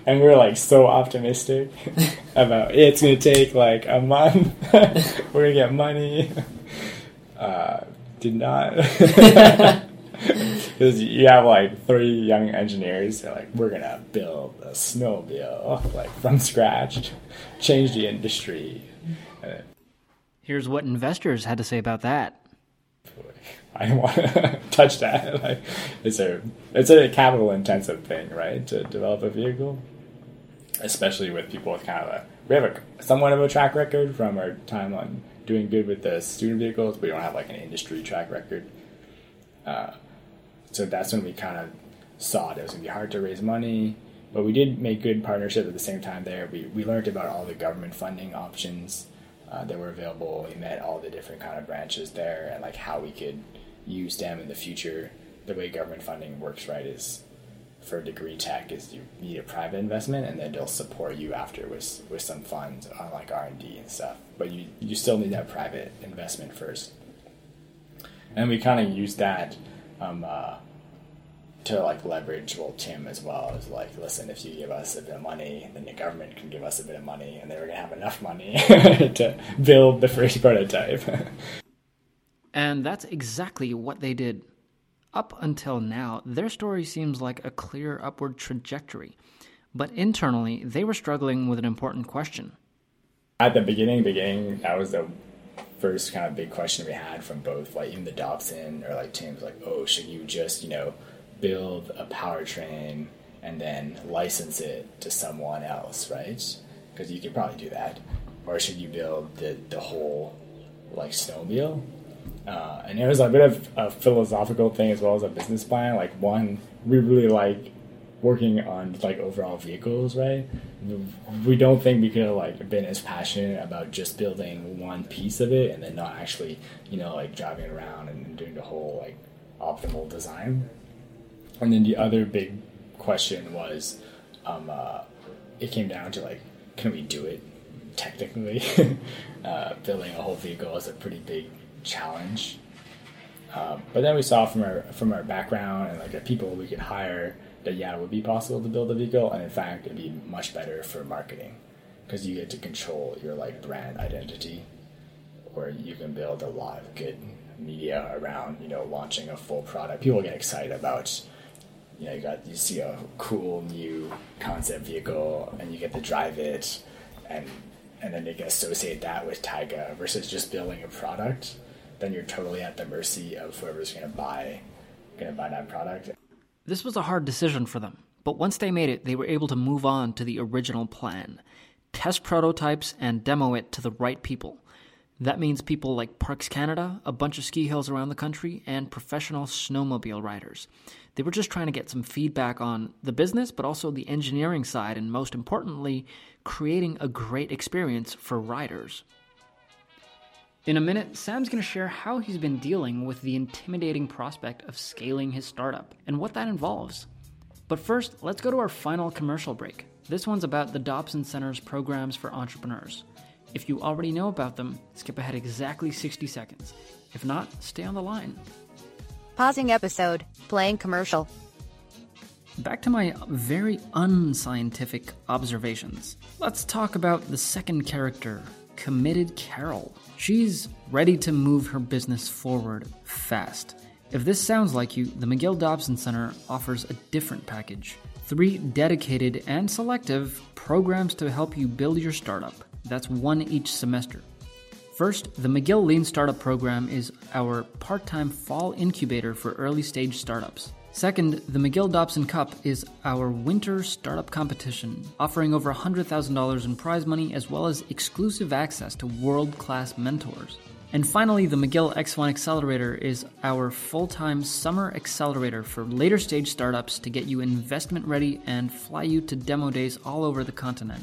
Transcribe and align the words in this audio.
and 0.06 0.20
we 0.20 0.26
were 0.26 0.36
like 0.36 0.56
so 0.56 0.86
optimistic 0.86 1.70
about 2.36 2.74
it's 2.74 3.02
gonna 3.02 3.16
take 3.16 3.54
like 3.54 3.86
a 3.86 4.00
month. 4.00 4.54
we're 5.32 5.42
gonna 5.42 5.52
get 5.52 5.72
money. 5.72 6.30
Uh, 7.38 7.80
did 8.20 8.34
not. 8.34 8.74
Because 10.16 11.02
you 11.02 11.26
have 11.26 11.44
like 11.44 11.86
three 11.86 12.20
young 12.20 12.48
engineers, 12.48 13.20
they're 13.20 13.32
like, 13.34 13.48
we're 13.54 13.70
gonna 13.70 14.02
build 14.12 14.54
a 14.62 14.70
snowmobile 14.70 15.92
like 15.94 16.10
from 16.20 16.38
scratch, 16.38 17.10
change 17.60 17.94
the 17.94 18.06
industry. 18.06 18.82
Here's 20.44 20.68
what 20.68 20.84
investors 20.84 21.46
had 21.46 21.58
to 21.58 21.64
say 21.64 21.78
about 21.78 22.02
that. 22.02 22.43
I 23.74 23.86
don't 23.86 23.98
want 23.98 24.14
to 24.14 24.60
touch 24.70 24.98
that. 25.00 25.42
Like, 25.42 25.60
it's 26.04 26.18
a 26.18 26.42
it's 26.74 26.90
a 26.90 27.08
capital 27.08 27.50
intensive 27.50 28.04
thing, 28.04 28.30
right? 28.30 28.66
To 28.68 28.84
develop 28.84 29.22
a 29.22 29.30
vehicle, 29.30 29.78
especially 30.80 31.30
with 31.30 31.50
people 31.50 31.72
with 31.72 31.84
kind 31.84 32.04
of 32.04 32.08
a 32.08 32.26
we 32.48 32.54
have 32.54 32.64
a 32.64 33.02
somewhat 33.02 33.32
of 33.32 33.40
a 33.40 33.48
track 33.48 33.74
record 33.74 34.14
from 34.14 34.38
our 34.38 34.52
time 34.66 34.94
on 34.94 35.22
doing 35.46 35.68
good 35.68 35.86
with 35.86 36.02
the 36.02 36.20
student 36.20 36.60
vehicles. 36.60 36.98
We 36.98 37.08
don't 37.08 37.20
have 37.20 37.34
like 37.34 37.48
an 37.48 37.56
industry 37.56 38.02
track 38.02 38.30
record. 38.30 38.70
Uh, 39.66 39.92
so 40.72 40.84
that's 40.84 41.12
when 41.12 41.24
we 41.24 41.32
kind 41.32 41.56
of 41.56 41.70
saw 42.18 42.50
it. 42.52 42.58
It 42.58 42.62
was 42.62 42.72
gonna 42.72 42.82
be 42.82 42.88
hard 42.88 43.10
to 43.12 43.20
raise 43.20 43.42
money, 43.42 43.96
but 44.32 44.44
we 44.44 44.52
did 44.52 44.78
make 44.78 45.02
good 45.02 45.24
partnerships 45.24 45.66
at 45.66 45.72
the 45.72 45.78
same 45.78 46.00
time. 46.00 46.24
There, 46.24 46.48
we 46.52 46.66
we 46.66 46.84
learned 46.84 47.08
about 47.08 47.26
all 47.26 47.44
the 47.44 47.54
government 47.54 47.94
funding 47.94 48.34
options 48.34 49.06
uh, 49.54 49.64
that 49.64 49.78
were 49.78 49.88
available. 49.88 50.46
We 50.48 50.56
met 50.56 50.82
all 50.82 50.98
the 50.98 51.10
different 51.10 51.40
kind 51.40 51.58
of 51.58 51.66
branches 51.66 52.10
there, 52.10 52.50
and 52.52 52.62
like 52.62 52.76
how 52.76 52.98
we 52.98 53.12
could 53.12 53.42
use 53.86 54.16
them 54.16 54.40
in 54.40 54.48
the 54.48 54.54
future. 54.54 55.12
The 55.46 55.54
way 55.54 55.68
government 55.68 56.02
funding 56.02 56.40
works, 56.40 56.68
right, 56.68 56.86
is 56.86 57.22
for 57.80 58.00
degree 58.02 58.36
tech 58.36 58.72
is 58.72 58.94
you 58.94 59.02
need 59.20 59.38
a 59.38 59.42
private 59.42 59.78
investment 59.78 60.26
and 60.26 60.40
then 60.40 60.52
they'll 60.52 60.66
support 60.66 61.16
you 61.16 61.34
after 61.34 61.66
with 61.66 62.02
with 62.08 62.22
some 62.22 62.40
funds 62.40 62.88
on 62.98 63.12
like 63.12 63.30
R 63.30 63.44
and 63.44 63.58
D 63.58 63.76
and 63.76 63.90
stuff. 63.90 64.16
But 64.38 64.50
you 64.50 64.66
you 64.80 64.96
still 64.96 65.18
need 65.18 65.32
that 65.32 65.48
private 65.48 65.92
investment 66.02 66.56
first. 66.56 66.92
And 68.34 68.48
we 68.48 68.58
kind 68.58 68.80
of 68.80 68.96
used 68.96 69.18
that 69.18 69.56
um, 70.00 70.24
uh, 70.26 70.56
to 71.64 71.82
like 71.82 72.04
leverage 72.04 72.56
well 72.56 72.74
Tim 72.76 73.06
as 73.06 73.22
well 73.22 73.54
as 73.56 73.68
like 73.68 73.96
listen 73.98 74.30
if 74.30 74.44
you 74.44 74.54
give 74.54 74.70
us 74.70 74.96
a 74.96 75.02
bit 75.02 75.14
of 75.14 75.22
money 75.22 75.70
then 75.72 75.84
the 75.84 75.92
government 75.92 76.36
can 76.36 76.50
give 76.50 76.62
us 76.62 76.78
a 76.78 76.84
bit 76.84 76.96
of 76.96 77.04
money 77.04 77.38
and 77.40 77.50
they're 77.50 77.66
gonna 77.66 77.78
have 77.78 77.92
enough 77.92 78.20
money 78.22 78.54
to 78.68 79.38
build 79.62 80.00
the 80.00 80.08
first 80.08 80.40
prototype. 80.40 81.02
and 82.54 82.84
that's 82.84 83.04
exactly 83.04 83.74
what 83.74 84.00
they 84.00 84.14
did. 84.14 84.42
Up 85.12 85.32
until 85.40 85.78
now, 85.78 86.22
their 86.26 86.48
story 86.48 86.84
seems 86.84 87.22
like 87.22 87.44
a 87.44 87.50
clear 87.50 88.00
upward 88.02 88.36
trajectory, 88.36 89.16
but 89.72 89.92
internally, 89.92 90.64
they 90.64 90.82
were 90.82 90.92
struggling 90.92 91.48
with 91.48 91.60
an 91.60 91.64
important 91.64 92.08
question. 92.08 92.56
At 93.38 93.54
the 93.54 93.60
beginning, 93.60 94.02
beginning, 94.02 94.58
that 94.58 94.76
was 94.76 94.90
the 94.90 95.06
first 95.78 96.12
kind 96.12 96.26
of 96.26 96.34
big 96.34 96.50
question 96.50 96.86
we 96.86 96.92
had 96.92 97.22
from 97.22 97.40
both, 97.40 97.76
like 97.76 97.90
even 97.90 98.04
the 98.04 98.12
Dobson 98.12 98.84
or 98.88 98.94
like 98.94 99.12
Tim's, 99.12 99.42
like, 99.42 99.60
oh, 99.64 99.84
should 99.84 100.06
you 100.06 100.24
just, 100.24 100.64
you 100.64 100.70
know, 100.70 100.94
build 101.40 101.90
a 101.96 102.06
powertrain 102.06 103.06
and 103.42 103.60
then 103.60 104.00
license 104.06 104.60
it 104.60 105.00
to 105.00 105.10
someone 105.10 105.62
else, 105.62 106.10
right? 106.10 106.42
Because 106.92 107.12
you 107.12 107.20
could 107.20 107.34
probably 107.34 107.58
do 107.58 107.70
that, 107.70 108.00
or 108.46 108.58
should 108.58 108.76
you 108.76 108.88
build 108.88 109.36
the 109.36 109.56
the 109.68 109.80
whole 109.80 110.36
like 110.92 111.10
snowmobile? 111.10 111.82
Uh, 112.46 112.82
and 112.86 112.98
it 112.98 113.06
was 113.06 113.20
a 113.20 113.28
bit 113.28 113.40
of 113.40 113.68
a 113.76 113.90
philosophical 113.90 114.70
thing 114.70 114.90
as 114.90 115.00
well 115.00 115.14
as 115.14 115.22
a 115.22 115.28
business 115.28 115.64
plan. 115.64 115.96
Like 115.96 116.12
one, 116.20 116.58
we 116.84 116.98
really 116.98 117.28
like 117.28 117.72
working 118.22 118.60
on 118.60 118.96
like 119.02 119.18
overall 119.18 119.56
vehicles, 119.56 120.16
right? 120.16 120.48
We 121.46 121.56
don't 121.56 121.82
think 121.82 122.00
we 122.00 122.10
could 122.10 122.22
have 122.22 122.36
like 122.36 122.68
been 122.68 122.84
as 122.84 123.00
passionate 123.00 123.62
about 123.62 123.90
just 123.90 124.18
building 124.18 124.78
one 124.78 125.04
piece 125.04 125.40
of 125.40 125.52
it 125.52 125.70
and 125.70 125.82
then 125.82 125.94
not 125.94 126.16
actually, 126.16 126.58
you 126.90 126.98
know, 126.98 127.14
like 127.14 127.34
driving 127.36 127.70
around 127.70 128.08
and 128.08 128.36
doing 128.36 128.54
the 128.54 128.62
whole 128.62 128.98
like 129.02 129.16
optimal 129.60 130.08
design. 130.08 130.68
And 131.64 131.72
then 131.72 131.82
the 131.82 131.96
other 131.96 132.24
big 132.26 132.60
question 132.98 133.52
was, 133.52 133.98
um, 134.44 134.68
uh, 134.70 135.00
it 135.58 135.72
came 135.72 135.88
down 135.88 136.12
to 136.12 136.20
like, 136.20 136.40
can 136.76 136.92
we 136.92 137.00
do 137.00 137.24
it 137.24 137.42
technically? 137.96 138.62
uh, 139.44 139.74
building 139.82 140.14
a 140.14 140.22
whole 140.22 140.36
vehicle 140.36 140.76
is 140.76 140.88
a 140.88 140.92
pretty 140.92 141.18
big 141.18 141.46
challenge. 141.82 142.58
Um, 143.54 143.82
but 143.92 144.02
then 144.02 144.14
we 144.14 144.22
saw 144.22 144.46
from 144.46 144.62
our 144.62 144.82
from 144.92 145.12
our 145.12 145.22
background 145.22 145.90
and 145.90 146.00
like 146.00 146.10
the 146.10 146.20
people 146.20 146.50
we 146.50 146.66
could 146.66 146.80
hire 146.80 147.36
that 147.62 147.74
yeah, 147.74 147.96
it 147.96 148.00
would 148.00 148.10
be 148.10 148.20
possible 148.20 148.60
to 148.60 148.68
build 148.68 148.90
a 148.90 148.94
vehicle, 148.94 149.32
and 149.32 149.42
in 149.42 149.48
fact, 149.48 149.86
it'd 149.86 149.96
be 149.96 150.12
much 150.26 150.52
better 150.52 150.82
for 150.82 151.02
marketing 151.04 151.56
because 152.06 152.26
you 152.26 152.34
get 152.34 152.50
to 152.50 152.58
control 152.58 153.16
your 153.22 153.34
like 153.34 153.62
brand 153.62 153.96
identity, 153.98 154.64
where 155.54 155.70
you 155.70 155.94
can 155.94 156.12
build 156.12 156.42
a 156.42 156.48
lot 156.48 156.80
of 156.80 156.94
good 156.94 157.16
media 157.58 158.14
around 158.18 158.58
you 158.60 158.68
know 158.68 158.84
launching 158.84 159.28
a 159.30 159.36
full 159.36 159.62
product. 159.62 160.02
People 160.02 160.20
get 160.20 160.34
excited 160.34 160.72
about 160.72 161.22
you 162.04 162.10
know 162.10 162.16
you 162.16 162.22
got 162.22 162.46
you 162.46 162.54
see 162.54 162.80
a 162.80 162.98
cool 163.16 163.62
new 163.62 164.12
concept 164.40 164.84
vehicle 164.84 165.54
and 165.58 165.72
you 165.72 165.78
get 165.78 165.92
to 165.94 166.00
drive 166.00 166.38
it, 166.38 166.82
and 167.30 167.46
and 168.02 168.12
then 168.12 168.24
they 168.24 168.34
can 168.34 168.46
associate 168.46 169.00
that 169.00 169.26
with 169.26 169.40
Taiga 169.40 169.96
versus 169.98 170.30
just 170.30 170.52
building 170.52 170.82
a 170.82 170.88
product 170.88 171.56
then 171.98 172.12
you're 172.12 172.22
totally 172.24 172.60
at 172.60 172.76
the 172.76 172.84
mercy 172.84 173.36
of 173.36 173.58
whoever's 173.58 173.92
going 173.92 174.10
to 174.10 174.16
buy 174.16 174.60
going 175.18 175.30
to 175.30 175.36
buy 175.36 175.48
that 175.48 175.68
product. 175.68 176.10
This 176.66 176.84
was 176.84 176.96
a 176.96 177.02
hard 177.02 177.24
decision 177.24 177.66
for 177.66 177.78
them, 177.78 177.98
but 178.24 178.36
once 178.36 178.56
they 178.56 178.70
made 178.70 178.88
it, 178.88 179.04
they 179.04 179.16
were 179.16 179.26
able 179.26 179.48
to 179.48 179.56
move 179.56 179.86
on 179.86 180.12
to 180.14 180.24
the 180.24 180.38
original 180.38 180.86
plan. 180.86 181.40
Test 181.92 182.24
prototypes 182.24 182.94
and 182.98 183.22
demo 183.22 183.54
it 183.54 183.70
to 183.72 183.80
the 183.80 183.92
right 183.92 184.22
people. 184.22 184.63
That 185.24 185.40
means 185.40 185.62
people 185.62 185.96
like 185.96 186.18
Parks 186.18 186.50
Canada, 186.50 187.00
a 187.06 187.10
bunch 187.10 187.38
of 187.38 187.44
ski 187.44 187.66
hills 187.66 187.88
around 187.88 188.10
the 188.10 188.14
country, 188.14 188.62
and 188.66 188.90
professional 188.90 189.46
snowmobile 189.46 190.22
riders. 190.22 190.68
They 191.14 191.22
were 191.22 191.30
just 191.30 191.50
trying 191.50 191.64
to 191.64 191.72
get 191.72 191.88
some 191.88 192.02
feedback 192.02 192.60
on 192.60 192.92
the 193.02 193.10
business, 193.10 193.50
but 193.50 193.64
also 193.64 193.90
the 193.90 194.06
engineering 194.06 194.64
side, 194.64 194.98
and 194.98 195.10
most 195.10 195.34
importantly, 195.34 196.04
creating 196.44 196.98
a 197.00 197.08
great 197.08 197.50
experience 197.50 198.12
for 198.12 198.38
riders. 198.38 199.02
In 200.66 200.76
a 200.76 200.82
minute, 200.82 201.16
Sam's 201.16 201.48
going 201.48 201.62
to 201.62 201.66
share 201.66 201.88
how 201.88 202.18
he's 202.18 202.36
been 202.36 202.58
dealing 202.58 203.06
with 203.06 203.22
the 203.22 203.34
intimidating 203.34 204.06
prospect 204.06 204.68
of 204.68 204.76
scaling 204.76 205.32
his 205.32 205.46
startup 205.46 205.94
and 206.06 206.18
what 206.20 206.34
that 206.34 206.48
involves. 206.48 207.06
But 207.66 207.80
first, 207.80 208.22
let's 208.22 208.42
go 208.42 208.50
to 208.50 208.58
our 208.58 208.68
final 208.68 209.10
commercial 209.10 209.54
break. 209.54 209.86
This 210.06 210.26
one's 210.26 210.44
about 210.44 210.74
the 210.74 210.78
Dobson 210.78 211.24
Center's 211.24 211.60
programs 211.60 212.14
for 212.14 212.30
entrepreneurs. 212.30 213.04
If 213.54 213.68
you 213.68 213.80
already 213.80 214.10
know 214.10 214.28
about 214.28 214.56
them, 214.56 214.78
skip 214.94 215.16
ahead 215.18 215.36
exactly 215.36 215.92
60 215.92 216.26
seconds. 216.26 216.74
If 217.14 217.24
not, 217.24 217.62
stay 217.62 217.84
on 217.84 217.94
the 217.94 218.02
line. 218.02 218.38
Pausing 219.36 219.70
episode, 219.70 220.24
playing 220.48 220.78
commercial. 220.78 221.28
Back 222.58 222.82
to 222.82 222.90
my 222.90 223.14
very 223.28 223.80
unscientific 223.94 225.12
observations. 225.28 226.16
Let's 226.38 226.64
talk 226.64 226.94
about 226.94 227.26
the 227.28 227.36
second 227.36 227.82
character, 227.84 228.42
Committed 228.76 229.34
Carol. 229.34 229.94
She's 230.16 230.68
ready 230.90 231.16
to 231.18 231.32
move 231.32 231.66
her 231.68 231.80
business 231.80 232.28
forward 232.28 232.86
fast. 233.04 233.76
If 234.12 234.24
this 234.24 234.40
sounds 234.40 234.74
like 234.74 234.96
you, 234.96 235.06
the 235.06 235.26
McGill 235.26 235.58
Dobson 235.58 235.96
Center 235.96 236.32
offers 236.48 236.84
a 236.84 236.94
different 237.10 237.44
package. 237.46 237.96
Three 238.26 238.58
dedicated 238.58 239.42
and 239.48 239.68
selective 239.68 240.40
programs 240.54 241.14
to 241.16 241.30
help 241.30 241.56
you 241.56 241.66
build 241.66 241.98
your 241.98 242.12
startup. 242.12 242.54
That's 242.84 243.08
one 243.08 243.42
each 243.42 243.72
semester. 243.72 244.22
First, 244.96 245.42
the 245.42 245.48
McGill 245.48 245.84
Lean 245.84 246.04
Startup 246.04 246.38
Program 246.38 246.88
is 246.88 247.12
our 247.32 247.64
part 247.80 248.06
time 248.06 248.30
fall 248.30 248.74
incubator 248.76 249.34
for 249.34 249.52
early 249.52 249.82
stage 249.82 250.18
startups. 250.18 250.72
Second, 250.92 251.42
the 251.48 251.58
McGill 251.58 251.90
Dobson 251.90 252.24
Cup 252.24 252.54
is 252.62 252.86
our 253.04 253.28
winter 253.28 253.82
startup 253.82 254.30
competition, 254.30 255.04
offering 255.18 255.52
over 255.52 255.74
$100,000 255.74 256.64
in 256.64 256.76
prize 256.76 257.04
money 257.04 257.34
as 257.34 257.50
well 257.50 257.66
as 257.66 257.82
exclusive 257.90 258.52
access 258.52 258.94
to 258.94 259.08
world 259.08 259.58
class 259.58 259.98
mentors. 259.98 260.56
And 260.92 261.04
finally, 261.04 261.46
the 261.46 261.56
McGill 261.56 261.92
X1 261.96 262.28
Accelerator 262.28 262.94
is 262.94 263.26
our 263.42 263.72
full 263.72 264.06
time 264.06 264.44
summer 264.44 264.92
accelerator 264.94 265.64
for 265.64 265.82
later 265.82 266.18
stage 266.18 266.52
startups 266.52 267.00
to 267.00 267.10
get 267.10 267.24
you 267.24 267.40
investment 267.40 268.06
ready 268.06 268.40
and 268.46 268.72
fly 268.72 269.02
you 269.02 269.20
to 269.22 269.34
demo 269.34 269.70
days 269.70 269.98
all 270.04 270.22
over 270.22 270.44
the 270.44 270.52
continent. 270.52 271.02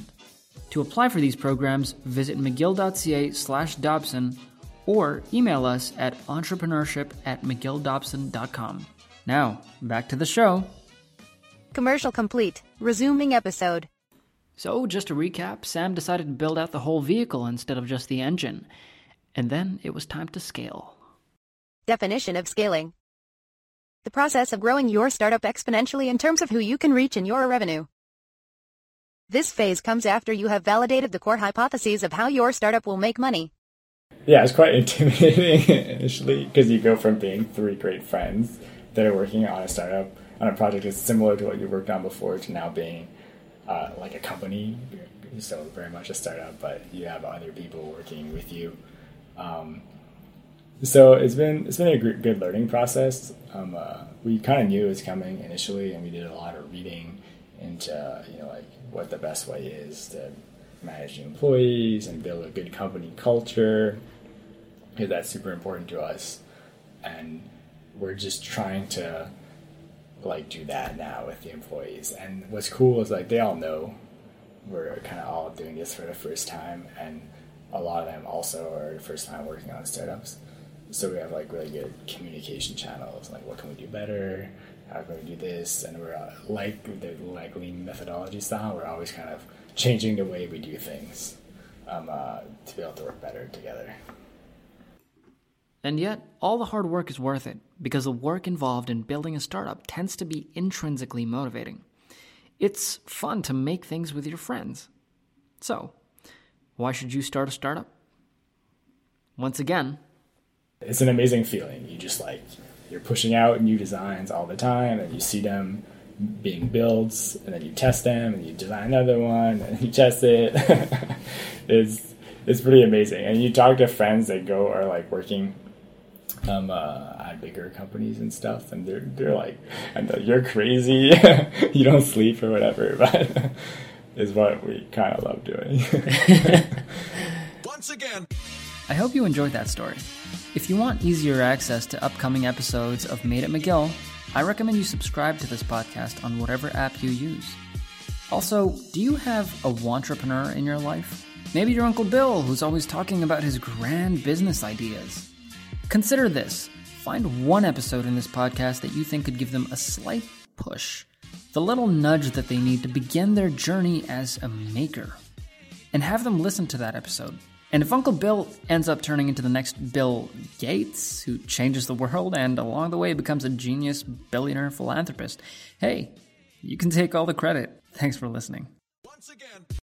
To 0.71 0.81
apply 0.81 1.10
for 1.10 1.19
these 1.19 1.36
programs, 1.36 1.93
visit 2.05 2.38
mcgill.ca 2.39 3.31
slash 3.31 3.75
Dobson 3.75 4.38
or 4.86 5.21
email 5.34 5.65
us 5.65 5.93
at 5.97 6.17
entrepreneurship 6.27 7.12
at 7.25 7.43
mcgilldobson.com. 7.43 8.86
Now, 9.25 9.62
back 9.81 10.10
to 10.10 10.15
the 10.15 10.25
show. 10.25 10.63
Commercial 11.73 12.12
complete. 12.12 12.62
Resuming 12.79 13.34
episode. 13.34 13.88
So, 14.55 14.86
just 14.88 15.07
to 15.07 15.15
recap, 15.15 15.65
Sam 15.65 15.93
decided 15.93 16.27
to 16.27 16.34
build 16.34 16.57
out 16.57 16.71
the 16.71 16.79
whole 16.79 17.01
vehicle 17.01 17.45
instead 17.45 17.77
of 17.77 17.88
just 17.88 18.10
the 18.10 18.21
engine. 18.21 18.65
And 19.36 19.49
then 19.49 19.79
it 19.84 19.93
was 19.93 20.05
time 20.05 20.27
to 20.29 20.39
scale. 20.39 20.95
Definition 21.86 22.36
of 22.36 22.47
scaling. 22.47 22.93
The 24.03 24.12
process 24.12 24.53
of 24.53 24.60
growing 24.60 24.89
your 24.89 25.10
startup 25.10 25.41
exponentially 25.43 26.07
in 26.07 26.17
terms 26.17 26.41
of 26.41 26.49
who 26.49 26.60
you 26.60 26.77
can 26.77 26.93
reach 26.93 27.17
and 27.17 27.27
your 27.27 27.47
revenue. 27.47 27.86
This 29.32 29.50
phase 29.50 29.80
comes 29.80 30.06
after 30.06 30.34
you 30.34 30.50
have 30.50 30.65
validated 30.65 31.13
the 31.13 31.20
core 31.20 31.38
hypotheses 31.38 32.04
of 32.04 32.12
how 32.12 32.28
your 32.28 32.52
startup 32.52 32.86
will 32.86 32.98
make 32.98 33.17
money. 33.17 33.54
Yeah, 34.26 34.44
it's 34.44 34.52
quite 34.52 34.76
intimidating 34.82 35.74
initially 35.74 36.44
because 36.44 36.70
you 36.70 36.80
go 36.80 36.98
from 36.98 37.17
being 37.17 37.46
three 37.46 37.76
great 37.76 38.04
friends 38.04 38.60
that 38.94 39.06
are 39.06 39.13
working 39.13 39.48
on 39.48 39.63
a 39.63 39.70
startup 39.70 40.12
on 40.41 40.50
a 40.50 40.52
project 40.52 40.84
that's 40.84 40.98
similar 40.98 41.38
to 41.38 41.46
what 41.46 41.62
you 41.62 41.70
worked 41.70 41.89
on 41.89 42.02
before 42.02 42.39
to 42.39 42.52
now 42.52 42.67
being 42.67 43.08
uh, 43.70 43.91
like 43.98 44.15
a 44.15 44.20
company. 44.20 44.78
So 45.39 45.63
very 45.74 45.89
much 45.89 46.10
a 46.10 46.13
startup, 46.13 46.60
but 46.60 46.84
you 46.91 47.06
have 47.06 47.24
other 47.24 47.54
people 47.54 47.84
working 47.98 48.34
with 48.34 48.52
you. 48.52 48.76
Um, 49.38 49.82
so 50.84 51.13
it's 51.13 51.36
been 51.36 51.67
it's 51.67 51.78
been 51.78 51.88
a 51.88 51.98
good 51.98 52.41
learning 52.41 52.67
process. 52.67 53.32
Um, 53.54 53.78
uh, 53.78 54.00
we 54.26 54.39
kind 54.39 54.62
of 54.62 54.67
knew 54.67 54.88
it 54.88 54.89
was 54.89 55.02
coming 55.02 55.39
initially, 55.39 55.94
and 55.94 56.04
we 56.04 56.10
did 56.10 56.26
a 56.26 56.36
lot 56.36 56.58
of 56.58 56.70
reading 56.70 57.22
into 57.62 58.26
you 58.30 58.39
know 58.39 58.50
like 58.50 58.65
what 58.91 59.10
the 59.10 59.17
best 59.17 59.47
way 59.47 59.65
is 59.67 60.10
to 60.10 60.32
manage 60.82 61.17
the 61.17 61.23
employees 61.23 62.08
and 62.08 62.23
build 62.23 62.45
a 62.45 62.49
good 62.49 62.73
company 62.73 63.13
culture 63.15 63.99
because 64.91 65.10
that's 65.10 65.30
super 65.30 65.51
important 65.51 65.88
to 65.89 66.01
us. 66.01 66.39
And 67.04 67.41
we're 67.95 68.13
just 68.13 68.43
trying 68.43 68.88
to 68.89 69.30
like 70.23 70.49
do 70.49 70.65
that 70.65 70.97
now 70.97 71.25
with 71.25 71.41
the 71.41 71.51
employees. 71.51 72.12
And 72.12 72.49
what's 72.49 72.69
cool 72.69 73.01
is 73.01 73.10
like 73.10 73.30
they 73.30 73.39
all 73.39 73.56
know 73.56 73.95
we're 74.67 74.99
kind 75.04 75.19
of 75.19 75.27
all 75.27 75.49
doing 75.49 75.75
this 75.75 75.95
for 75.95 76.04
the 76.04 76.13
first 76.13 76.47
time, 76.47 76.88
and 76.99 77.21
a 77.73 77.82
lot 77.82 78.08
of 78.08 78.13
them 78.13 78.25
also 78.25 78.73
are 78.73 78.99
first 78.99 79.27
time 79.27 79.45
working 79.45 79.71
on 79.71 79.86
startups. 79.86 80.38
So 80.91 81.10
we 81.10 81.17
have 81.17 81.32
like 81.32 81.51
really 81.51 81.69
good 81.69 81.93
communication 82.08 82.75
channels. 82.75 83.32
Like, 83.32 83.45
what 83.45 83.58
can 83.58 83.69
we 83.69 83.75
do 83.75 83.88
better? 83.88 84.49
How 84.91 85.01
can 85.01 85.15
we 85.15 85.21
do 85.21 85.36
this? 85.36 85.84
And 85.84 85.97
we're 85.97 86.15
uh, 86.15 86.34
like 86.47 86.84
the 87.01 87.15
like 87.23 87.56
lean 87.56 87.86
methodology 87.86 88.41
style. 88.41 88.75
We're 88.75 88.86
always 88.86 89.12
kind 89.12 89.30
of 89.30 89.43
changing 89.75 90.17
the 90.17 90.25
way 90.25 90.47
we 90.47 90.60
do 90.60 90.77
things 90.77 91.36
um, 91.88 92.10
uh, 92.12 92.39
to 92.65 92.75
be 92.75 92.82
able 92.82 92.93
to 92.93 93.04
work 93.04 93.21
better 93.21 93.47
together. 93.47 93.93
And 95.84 95.99
yet, 95.99 96.21
all 96.41 96.58
the 96.58 96.65
hard 96.65 96.88
work 96.88 97.10
is 97.10 97.19
worth 97.19 97.47
it 97.47 97.58
because 97.82 98.04
the 98.04 98.12
work 98.12 98.47
involved 98.47 98.89
in 98.89 99.01
building 99.01 99.36
a 99.36 99.39
startup 99.39 99.84
tends 99.88 100.15
to 100.17 100.25
be 100.25 100.47
intrinsically 100.54 101.25
motivating. 101.25 101.84
It's 102.60 102.99
fun 103.08 103.41
to 103.43 103.54
make 103.54 103.86
things 103.86 104.13
with 104.13 104.27
your 104.27 104.38
friends. 104.38 104.89
So, 105.60 105.93
why 106.75 106.91
should 106.91 107.13
you 107.13 107.23
start 107.23 107.47
a 107.47 107.51
startup? 107.51 107.88
Once 109.38 109.60
again, 109.60 109.97
it's 110.82 111.01
an 111.01 111.10
amazing 111.10 111.43
feeling. 111.43 111.88
You 111.88 111.97
just 111.97 112.19
like, 112.19 112.43
you're 112.91 112.99
pushing 112.99 113.34
out 113.34 113.62
new 113.62 113.77
designs 113.77 114.30
all 114.30 114.45
the 114.45 114.58
time, 114.58 114.99
and 114.99 115.13
you 115.13 115.19
see 115.19 115.39
them 115.39 115.84
being 116.41 116.67
builds, 116.67 117.38
and 117.45 117.54
then 117.54 117.62
you 117.62 117.71
test 117.71 118.04
them, 118.04 118.34
and 118.34 118.45
you 118.45 118.54
design 118.54 118.93
another 118.93 119.17
one, 119.17 119.62
and 119.62 119.82
you 119.82 119.89
test 119.89 120.23
it. 120.23 120.51
it's 121.67 122.13
it's 122.45 122.62
pretty 122.62 122.84
amazing. 122.84 123.23
And 123.23 123.41
you 123.41 123.51
talk 123.51 123.77
to 123.77 123.88
friends 123.88 124.27
that 124.27 124.45
go 124.45 124.71
are 124.71 124.86
like 124.86 125.12
working 125.12 125.56
um, 126.49 126.69
uh, 126.69 127.13
at 127.19 127.39
bigger 127.41 127.69
companies 127.69 128.19
and 128.19 128.34
stuff, 128.34 128.71
and 128.71 128.88
they're 128.88 128.99
they're 128.99 129.36
like, 129.36 129.58
I 129.95 130.01
know 130.01 130.17
you're 130.19 130.43
crazy, 130.43 131.12
you 131.73 131.84
don't 131.84 132.01
sleep 132.01 132.43
or 132.43 132.51
whatever, 132.51 132.95
but 132.99 133.51
is 134.15 134.34
what 134.34 134.65
we 134.65 134.88
kind 134.91 135.15
of 135.15 135.23
love 135.23 135.43
doing. 135.43 135.82
Once 137.63 137.89
again. 137.89 138.27
I 138.91 138.93
hope 138.93 139.15
you 139.15 139.23
enjoyed 139.23 139.54
that 139.54 139.69
story. 139.69 139.95
If 140.54 140.69
you 140.69 140.75
want 140.75 141.01
easier 141.01 141.41
access 141.41 141.86
to 141.86 142.04
upcoming 142.04 142.45
episodes 142.45 143.06
of 143.06 143.23
Made 143.23 143.45
at 143.45 143.49
McGill, 143.49 143.89
I 144.36 144.41
recommend 144.41 144.75
you 144.75 144.84
subscribe 144.84 145.38
to 145.38 145.47
this 145.47 145.63
podcast 145.63 146.21
on 146.25 146.39
whatever 146.39 146.69
app 146.75 147.01
you 147.01 147.10
use. 147.10 147.56
Also, 148.34 148.75
do 148.91 148.99
you 148.99 149.15
have 149.15 149.47
a 149.63 149.69
entrepreneur 149.88 150.51
in 150.51 150.65
your 150.65 150.77
life? 150.77 151.25
Maybe 151.54 151.71
your 151.71 151.86
Uncle 151.86 152.04
Bill, 152.04 152.41
who's 152.41 152.62
always 152.62 152.86
talking 152.86 153.23
about 153.23 153.43
his 153.43 153.58
grand 153.58 154.25
business 154.25 154.62
ideas. 154.62 155.32
Consider 155.88 156.27
this 156.27 156.69
find 156.84 157.47
one 157.47 157.63
episode 157.63 158.06
in 158.06 158.15
this 158.15 158.27
podcast 158.27 158.82
that 158.82 158.91
you 158.91 159.06
think 159.06 159.23
could 159.23 159.38
give 159.38 159.54
them 159.54 159.69
a 159.71 159.77
slight 159.77 160.27
push, 160.58 161.06
the 161.54 161.62
little 161.62 161.88
nudge 161.88 162.32
that 162.32 162.49
they 162.49 162.58
need 162.58 162.82
to 162.82 162.89
begin 162.89 163.36
their 163.36 163.49
journey 163.49 164.04
as 164.10 164.38
a 164.43 164.49
maker, 164.49 165.15
and 165.93 166.04
have 166.04 166.25
them 166.25 166.41
listen 166.41 166.67
to 166.67 166.77
that 166.77 166.95
episode. 166.95 167.39
And 167.73 167.81
if 167.81 167.93
Uncle 167.93 168.12
Bill 168.13 168.47
ends 168.67 168.89
up 168.89 169.01
turning 169.01 169.29
into 169.29 169.41
the 169.41 169.49
next 169.49 169.93
Bill 169.93 170.29
Gates, 170.60 171.23
who 171.23 171.38
changes 171.39 171.88
the 171.88 171.93
world 171.93 172.36
and 172.38 172.60
along 172.60 172.91
the 172.91 172.97
way 172.97 173.13
becomes 173.13 173.45
a 173.45 173.49
genius 173.49 174.03
billionaire 174.03 174.71
philanthropist, 174.71 175.41
hey, 175.79 176.12
you 176.62 176.77
can 176.77 176.89
take 176.89 177.15
all 177.15 177.25
the 177.25 177.34
credit. 177.34 177.81
Thanks 177.93 178.17
for 178.17 178.27
listening. 178.27 178.67
Once 179.05 179.29
again. 179.29 179.65